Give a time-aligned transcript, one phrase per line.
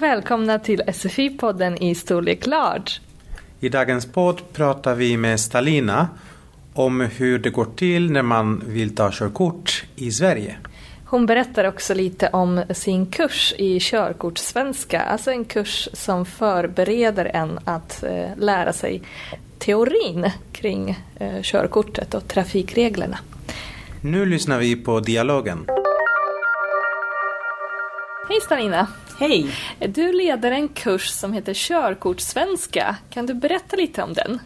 [0.00, 2.92] och välkomna till SFI-podden i Storlek Large.
[3.60, 6.08] I dagens podd pratar vi med Stalina
[6.74, 10.56] om hur det går till när man vill ta körkort i Sverige.
[11.04, 17.58] Hon berättar också lite om sin kurs i körkortssvenska, alltså en kurs som förbereder en
[17.64, 19.02] att eh, lära sig
[19.58, 23.18] teorin kring eh, körkortet och trafikreglerna.
[24.00, 25.66] Nu lyssnar vi på dialogen.
[28.28, 28.88] Hej Stalina!
[29.20, 29.46] Hej!
[29.78, 32.96] Du leder en kurs som heter Körkortssvenska.
[33.10, 34.38] Kan du berätta lite om den?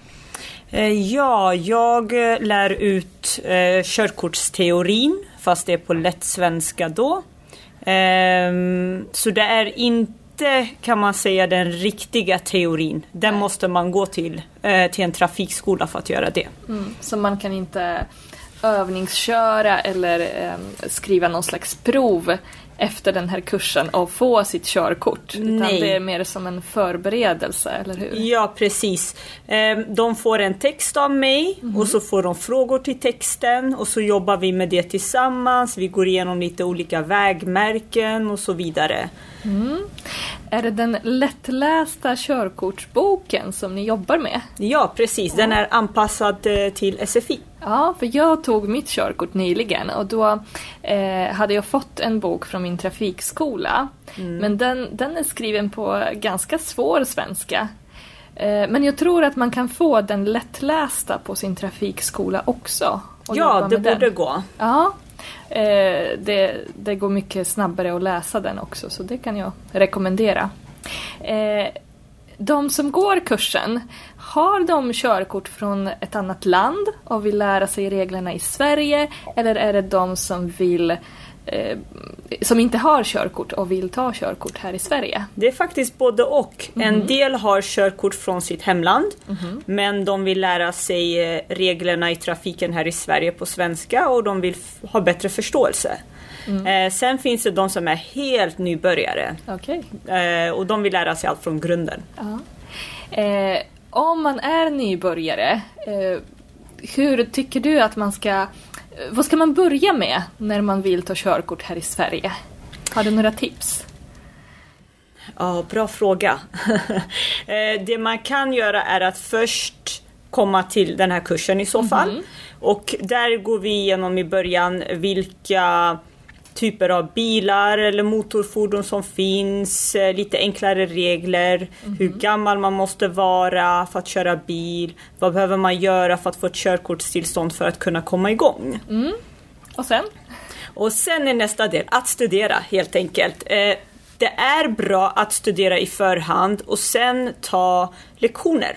[0.71, 7.23] Eh, ja, jag eh, lär ut eh, körkortsteorin, fast det är på lätt svenska då.
[7.87, 13.07] Ehm, så det är inte, kan man säga, den riktiga teorin.
[13.13, 16.49] Den måste man gå till, eh, till en trafikskola för att göra det.
[16.69, 18.07] Mm, så man kan inte
[18.63, 22.37] övningsköra eller eh, skriva någon slags prov
[22.79, 25.35] efter den här kursen och få sitt körkort.
[25.35, 25.81] Utan Nej.
[25.81, 28.11] det är mer som en förberedelse, eller hur?
[28.15, 29.17] Ja, precis.
[29.47, 33.89] Ehm, De får en text av mig och så får de frågor till texten och
[33.89, 35.79] så jobbar vi med det tillsammans.
[35.79, 39.09] Vi går igenom lite olika vägmärken och så vidare.
[40.51, 44.41] Är det den lättlästa körkortsboken som ni jobbar med?
[44.59, 45.33] Ja, precis.
[45.33, 47.41] Den är anpassad eh, till SFI.
[47.61, 50.43] Ja, för jag tog mitt körkort nyligen och då
[50.83, 53.89] eh, hade jag fått en bok från min trafikskola.
[54.41, 57.69] Men den, den är skriven på ganska svår svenska.
[58.37, 63.01] Eh, men jag tror att man kan få den lättlästa på sin trafikskola också.
[63.29, 64.15] Ja, det borde den.
[64.15, 64.43] gå.
[64.59, 64.93] Ja,
[65.49, 70.51] eh, det, det går mycket snabbare att läsa den också så det kan jag rekommendera.
[71.21, 71.69] Eh,
[72.39, 73.81] de som går kursen,
[74.17, 79.55] har de körkort från ett annat land och vill lära sig reglerna i Sverige eller
[79.55, 80.97] är det de som vill
[81.47, 81.79] eh,
[82.43, 85.25] som inte har körkort och vill ta körkort här i Sverige?
[85.35, 86.69] Det är faktiskt både och.
[86.75, 89.13] En del har körkort från sitt hemland
[89.65, 94.25] men de vill lära sig eh, reglerna i trafiken här i Sverige på svenska och
[94.25, 95.99] de vill ha bättre förståelse.
[96.47, 99.37] Eh, sen finns det de som är helt nybörjare
[100.07, 102.03] eh, och de vill lära sig allt från grunden.
[103.11, 103.59] Eh,
[103.91, 105.61] om man är nybörjare,
[106.97, 108.47] hur tycker du att man ska...
[109.11, 112.33] Vad ska man börja med när man vill ta körkort här i Sverige?
[112.95, 113.87] Har du några tips?
[115.39, 116.41] Ja, bra fråga.
[117.47, 121.83] Eh, det man kan göra är att först komma till den här kursen i så
[121.83, 122.23] fall.
[122.61, 125.99] Och där går vi igenom i början vilka
[126.55, 133.09] typer av bilar eller motorfordon som finns, eh, lite enklare regler, hur gammal man måste
[133.09, 137.65] vara för att köra bil, vad behöver man göra för att få ett körkortstillstånd för
[137.65, 138.81] att kunna komma igång.
[139.77, 140.05] Och sen?
[140.75, 143.43] Och sen är nästa del att studera helt enkelt.
[143.47, 143.77] Eh,
[144.19, 148.77] det är bra att studera i förhand och sen ta lektioner.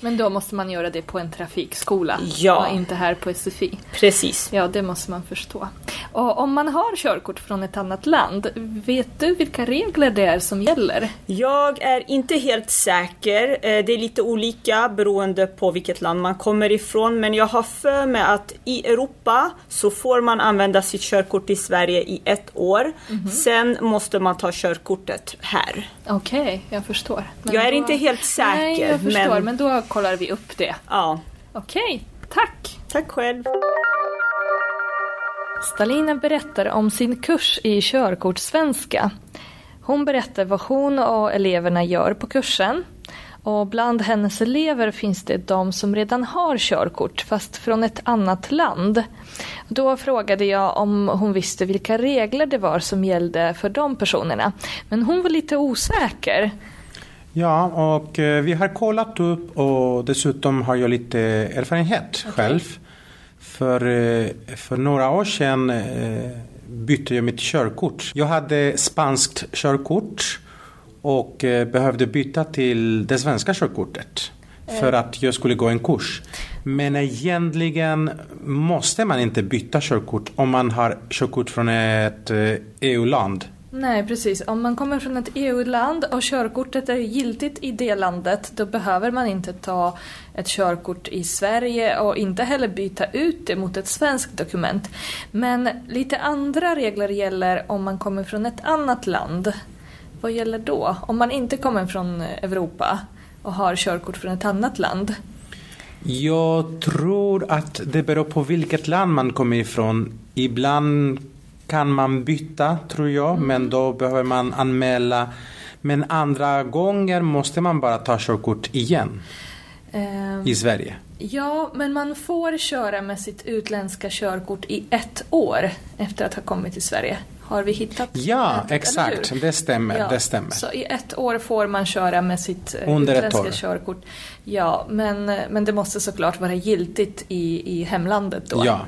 [0.00, 2.66] Men då måste man göra det på en trafikskola Ja.
[2.66, 3.78] och inte här på SFI.
[3.92, 4.48] Precis.
[4.52, 5.68] Ja, det måste man förstå.
[6.12, 8.50] Och om man har körkort från ett annat land,
[8.86, 11.08] vet du vilka regler det är som gäller?
[11.26, 13.48] Jag är inte helt säker.
[13.62, 17.20] Eh, Det är lite olika beroende på vilket land man kommer ifrån.
[17.20, 21.56] Men jag har för mig att i Europa så får man använda sitt körkort i
[21.56, 22.92] Sverige i ett år.
[23.32, 25.90] Sen måste man ta körkortet här.
[26.08, 27.24] Okej, jag förstår.
[27.42, 28.56] Men jag är då- inte helt säker.
[28.56, 29.44] Nej, jag förstår, men...
[29.44, 29.56] men...
[29.56, 30.74] då kollar vi upp det.
[30.88, 31.20] Ja,
[31.52, 32.78] Okej, tack!
[32.88, 33.44] tack själv.
[35.74, 39.10] Stalina berättar om sin kurs i körkortssvenska.
[39.82, 42.84] Hon berättar vad hon och eleverna gör på kursen.
[43.42, 48.50] Och bland hennes elever finns det de som redan har körkort, fast från ett annat
[48.52, 49.02] land.
[49.68, 54.52] Då frågade jag om hon visste vilka regler det var som gällde för de personerna.
[54.88, 56.50] Men hon var lite osäker.
[57.38, 61.20] Ja, och eh, vi har kollat upp och dessutom har jag lite
[61.54, 62.60] erfarenhet själv.
[63.38, 64.26] För, eh,
[64.56, 66.30] för några år sedan eh,
[66.68, 68.12] bytte jag mitt körkort.
[68.14, 70.40] Jag hade spanskt körkort
[71.02, 74.32] och eh, behövde byta till det svenska körkortet
[74.80, 76.22] för att jag skulle gå en kurs.
[76.62, 78.10] Men egentligen
[78.44, 82.30] måste man inte byta körkort om man har körkort från ett
[82.80, 83.44] EU-land.
[83.78, 84.42] Nej, precis.
[84.46, 89.10] Om man kommer från ett EU-land och körkortet är giltigt i det landet, då behöver
[89.10, 89.98] man inte ta
[90.34, 94.90] ett körkort i Sverige och inte heller byta ut det mot ett svenskt dokument.
[95.30, 99.52] Men lite andra regler gäller om man kommer från ett annat land.
[100.20, 100.96] Vad gäller då?
[101.02, 102.98] Om man inte kommer från Europa
[103.42, 105.14] och har körkort från ett annat land.
[106.02, 110.18] Jag tror att det beror på vilket land man kommer ifrån.
[110.34, 111.18] Ibland
[111.66, 115.28] kan man byta, tror jag, men då behöver man anmäla
[115.80, 119.22] Men andra gånger måste man bara ta körkort igen
[119.96, 120.96] Ehm, i Sverige.
[121.18, 126.42] Ja, men man får köra med sitt utländska körkort i ett år efter att ha
[126.42, 127.18] kommit till Sverige.
[127.40, 129.40] Har vi hittat Ja, eller exakt.
[129.40, 129.98] Det stämmer.
[129.98, 130.50] Ja, Det stämmer.
[130.50, 134.02] Så i ett år får man köra med sitt eh, Under ett utländska körkort.
[134.44, 138.62] Ja, men, eh, men det måste såklart vara giltigt i, i hemlandet då.
[138.64, 138.80] Ja.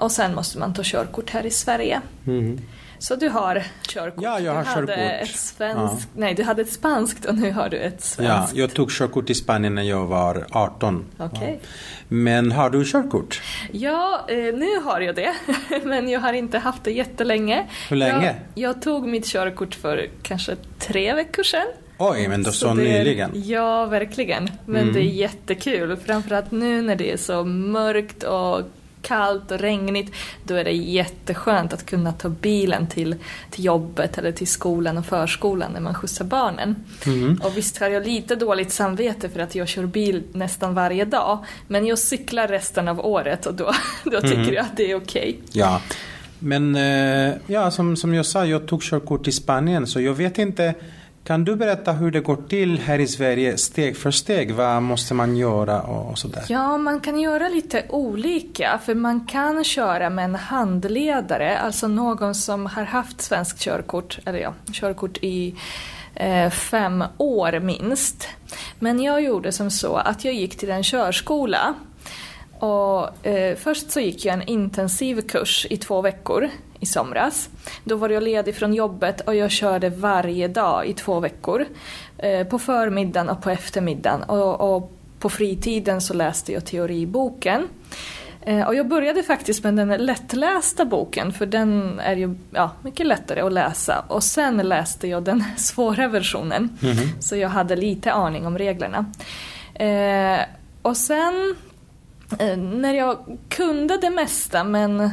[0.00, 2.00] Och sen måste man ta körkort här i Sverige.
[2.24, 2.58] Mhm.
[2.98, 4.24] Så du har körkort?
[4.24, 5.28] Ja, jag har du hade körkort.
[5.28, 8.56] Ett svenskt, Nej, du hade ett spanskt och nu har du ett Ja, svenskt.
[8.56, 11.04] jag tog körkort i Spanien när jag var 18.
[11.18, 11.60] Okej.
[11.62, 11.68] Ja.
[12.08, 13.42] Men har du körkort?
[13.72, 15.34] Ja, eh, nu har jag det.
[15.84, 17.66] Men jag har inte haft det jättelänge.
[17.88, 18.34] Hur länge?
[18.54, 21.66] Jag, jag tog mitt körkort för kanske tre veckor sedan.
[21.98, 23.30] Oj, men då så, det, nyligen.
[23.34, 24.50] Ja, verkligen.
[24.66, 24.94] Men Mm.
[24.94, 25.96] det är jättekul.
[25.96, 28.60] Framförallt nu när det är så mörkt och
[29.02, 30.12] kallt och regnigt.
[30.44, 33.14] Då är det jätteskönt att kunna ta bilen till,
[33.50, 36.76] till jobbet eller till skolan och förskolan när man skjutsar barnen.
[37.06, 37.40] Mhm.
[37.44, 41.44] Och visst har jag lite dåligt samvete för att jag kör bil nästan varje dag.
[41.68, 43.72] Men jag cyklar resten av året och då,
[44.04, 44.54] då tycker Mhm.
[44.54, 45.40] jag att det är okej.
[45.52, 45.80] Ja.
[46.38, 50.38] Men eh, ja, som, som jag sa, jag tog körkort i Spanien så jag vet
[50.38, 50.74] inte.
[51.24, 54.54] Kan du berätta hur det går till här i Sverige steg för steg?
[54.54, 56.44] Vad måste man göra och, sådär?
[56.48, 62.34] Ja, man kan göra lite olika för man kan köra med en handledare, alltså någon
[62.34, 65.54] som har haft svenskt körkort, eller ja, körkort i
[66.14, 68.28] eh, fem år minst.
[68.78, 71.74] Men jag gjorde som så att jag gick till en körskola
[72.58, 77.48] och eh, först så gick jag en intensiv kurs i två veckor i somras.
[77.84, 81.66] Då var jag ledig från jobbet och jag körde varje dag i två veckor.
[82.18, 84.22] Eh, på förmiddagen och på eftermiddagen.
[84.22, 87.68] Och, och på fritiden så läste jag teoriboken.
[88.42, 93.06] Eh, och jag började faktiskt med den lättlästa boken för den är ju ja, mycket
[93.06, 94.04] lättare att läsa.
[94.08, 96.78] Och sen läste jag den svåra versionen.
[97.20, 99.12] Så jag hade lite aning om reglerna.
[99.74, 100.40] Eh,
[100.82, 101.56] och sen
[102.38, 105.10] eh, när jag kunde det mesta men,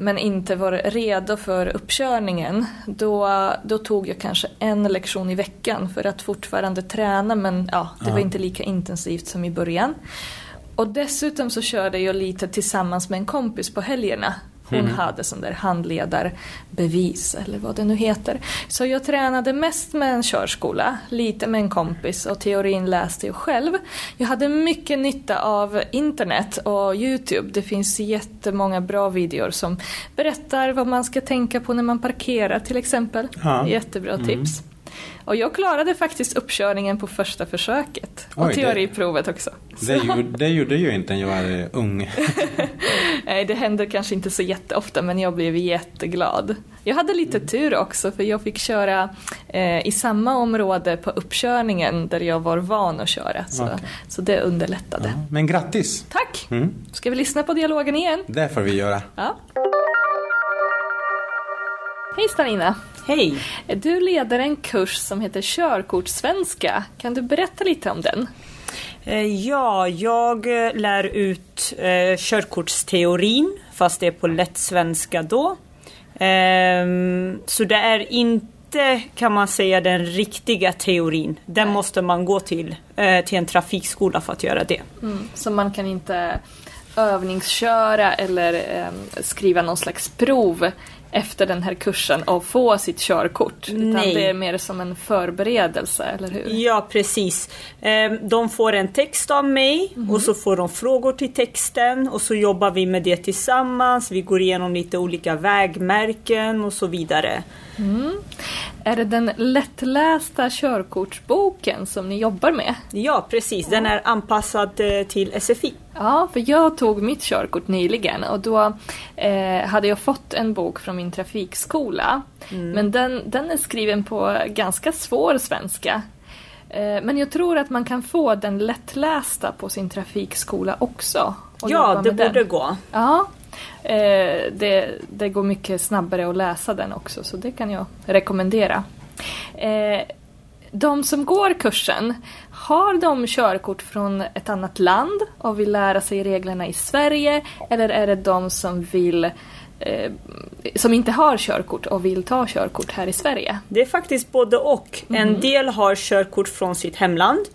[0.00, 3.28] men inte var redo för uppkörningen då,
[3.64, 8.10] då tog jag kanske en lektion i veckan för att fortfarande träna men ja, det
[8.10, 9.94] var inte lika intensivt som i början.
[10.76, 14.34] Och dessutom så körde jag lite tillsammans med en kompis på helgerna.
[14.70, 18.40] Hon hade sån där handledarbevis eller vad det nu heter.
[18.68, 23.36] Så jag tränade mest med en körskola, lite med en kompis och teorin läste jag
[23.36, 23.72] själv.
[24.16, 27.50] Jag hade mycket nytta av internet och Youtube.
[27.52, 29.76] Det finns jättemånga bra videor som
[30.16, 33.28] berättar vad man ska tänka på när man parkerar till exempel.
[33.44, 33.68] Ja.
[33.68, 34.62] Jättebra tips.
[35.24, 38.26] Och jag klarade faktiskt uppkörningen på första försöket.
[38.34, 39.50] Och Oj, det- teoriprovet också.
[39.80, 42.10] Det, gjorde, det gjorde jag inte när jag var ung.
[43.26, 46.56] Nej, det händer kanske inte så jätteofta men jag blev jätteglad.
[46.84, 49.08] Jag hade lite tur också för jag fick köra
[49.48, 53.44] eh, i samma område på uppkörningen där jag var van att köra.
[53.48, 53.76] Så, Okej.
[54.08, 55.08] så det underlättade.
[55.16, 56.04] Ja, men grattis!
[56.08, 56.46] Tack!
[56.50, 58.24] Mm, Ska vi lyssna på dialogen igen?
[58.26, 59.02] det får vi göra.
[59.16, 59.36] Ja.
[62.18, 62.74] Hej Starina!
[63.06, 63.34] Hej!
[63.66, 66.84] Du leder en kurs som heter Körkortssvenska.
[66.98, 68.26] Kan du berätta lite om den?
[69.04, 75.56] Eh, Ja, jag eh, lär ut eh, körkortsteorin, fast det är på lätt svenska då.
[76.18, 81.40] Ehm, så det är inte, kan man säga, den riktiga teorin.
[81.46, 84.80] Den måste man gå till, eh, till en trafikskola för att göra det.
[85.02, 86.40] Mm, så man kan inte
[86.98, 90.70] övningsköra eller eh, skriva någon slags prov
[91.10, 93.68] efter den här kursen och få sitt körkort.
[93.68, 94.14] Utan Nej.
[94.14, 96.44] det är mer som en förberedelse, eller hur?
[96.48, 97.50] Ja, precis.
[97.80, 102.20] Ehm, De får en text av mig och så får de frågor till texten och
[102.22, 104.10] så jobbar vi med det tillsammans.
[104.10, 107.42] Vi går igenom lite olika vägmärken och så vidare.
[108.84, 112.74] Är det den lättlästa körkortsboken som ni jobbar med?
[112.92, 113.66] Ja, precis.
[113.66, 115.74] Den är anpassad eh, till SFI.
[115.94, 118.72] Ja, för jag tog mitt körkort nyligen och då
[119.16, 122.22] eh, hade jag fått en bok från min trafikskola.
[122.74, 126.02] Men den, den är skriven på ganska svår svenska.
[126.70, 131.34] Eh, men jag tror att man kan få den lättlästa på sin trafikskola också.
[131.62, 132.48] Ja, det borde den.
[132.48, 132.76] gå.
[132.92, 133.26] Ja,
[133.82, 138.84] Eh, det, det går mycket snabbare att läsa den också så det kan jag rekommendera.
[139.54, 140.00] Eh,
[140.70, 142.14] de som går kursen,
[142.50, 147.88] har de körkort från ett annat land och vill lära sig reglerna i Sverige eller
[147.88, 149.30] är det de som vill
[149.80, 150.12] eh,
[150.74, 153.58] som inte har körkort och vill ta körkort här i Sverige?
[153.68, 155.02] Det är faktiskt både och.
[155.08, 157.46] En del har körkort från sitt hemland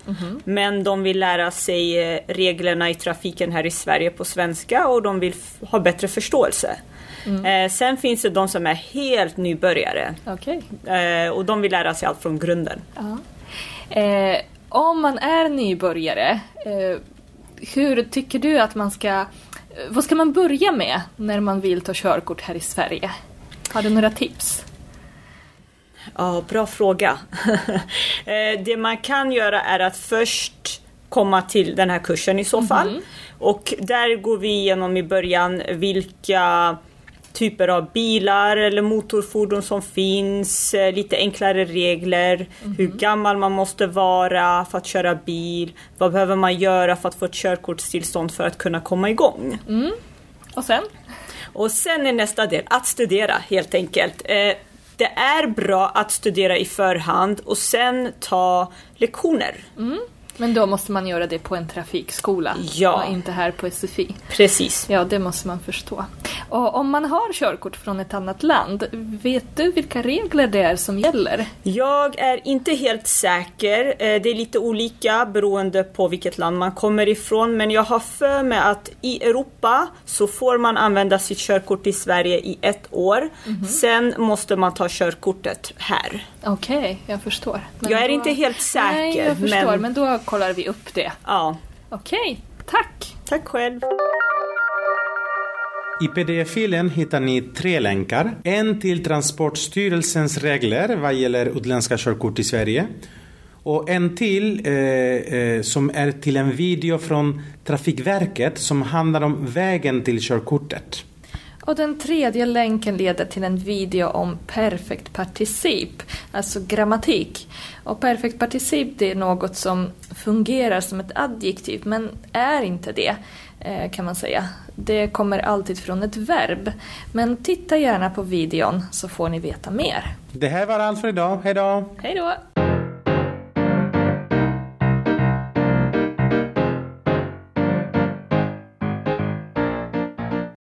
[0.43, 5.01] men de vill lära sig eh, reglerna i trafiken här i Sverige på svenska och
[5.01, 6.77] de vill ha bättre förståelse.
[7.25, 10.15] Eh, sen finns det de som är helt nybörjare.
[10.85, 12.81] Eh, och de vill lära sig allt från grunden.
[13.89, 14.37] Eh,
[14.69, 16.39] om man är nybörjare,
[17.73, 19.25] hur tycker du att man ska...
[19.89, 23.11] Vad ska man börja med när man vill ta körkort här i Sverige?
[23.73, 24.65] Har du några tips?
[26.17, 27.17] Ja, bra fråga.
[28.25, 32.61] Eh, det man kan göra är att först komma till den här kursen i så
[32.61, 33.01] fall.
[33.39, 36.77] Och där går vi igenom i början vilka
[37.33, 42.47] typer av bilar eller motorfordon som finns, eh, lite enklare regler,
[42.77, 47.15] hur gammal man måste vara för att köra bil, vad behöver man göra för att
[47.15, 49.59] få ett körkortstillstånd för att kunna komma igång.
[50.55, 50.83] Och sen?
[51.53, 54.21] Och sen är nästa del att studera helt enkelt.
[54.25, 54.53] Eh,
[54.97, 59.55] det är bra att studera i förhand och sen ta lektioner.
[60.37, 63.03] Men då måste man göra det på en trafikskola Ja.
[63.03, 64.15] och inte här på SFI.
[64.29, 64.85] Precis.
[64.89, 66.05] Ja, det måste man förstå.
[66.49, 68.87] Och om man har körkort från ett annat land,
[69.23, 71.45] vet du vilka regler det är som gäller?
[71.63, 73.85] Jag är inte helt säker.
[73.99, 77.57] Eh, Det är lite olika beroende på vilket land man kommer ifrån.
[77.57, 81.93] Men jag har för mig att i Europa så får man använda sitt körkort i
[81.93, 83.29] Sverige i ett år.
[83.69, 86.25] Sen måste man ta körkortet här.
[86.45, 87.61] Okej, jag förstår.
[87.79, 88.93] Men jag är då- inte helt säker.
[88.93, 89.81] Nej, jag förstår, men...
[89.81, 89.93] men...
[89.93, 91.11] då kollar vi upp det.
[91.25, 91.57] Ja,
[91.89, 93.15] Okej, tack!
[93.25, 93.81] tack själv.
[96.01, 98.35] I pdf-filen hittar ni tre länkar.
[98.43, 102.87] En till Transportstyrelsens regler vad gäller utländska körkort i Sverige.
[103.63, 109.45] Och en till eh, eh, som är till en video från Trafikverket som handlar om
[109.45, 111.05] vägen till körkortet.
[111.65, 117.47] Och den tredje länken leder till en video om perfect particip, alltså grammatik.
[117.83, 123.15] Och perfect particip det är något som fungerar som ett adjektiv men är inte det
[123.59, 124.49] eh, kan man säga.
[124.75, 126.71] Det kommer alltid från ett verb.
[127.11, 130.15] Men titta gärna på videon så får ni veta mer.
[130.31, 131.39] Det här var allt för idag.
[131.43, 131.89] Hej då!
[131.97, 132.52] Hej då!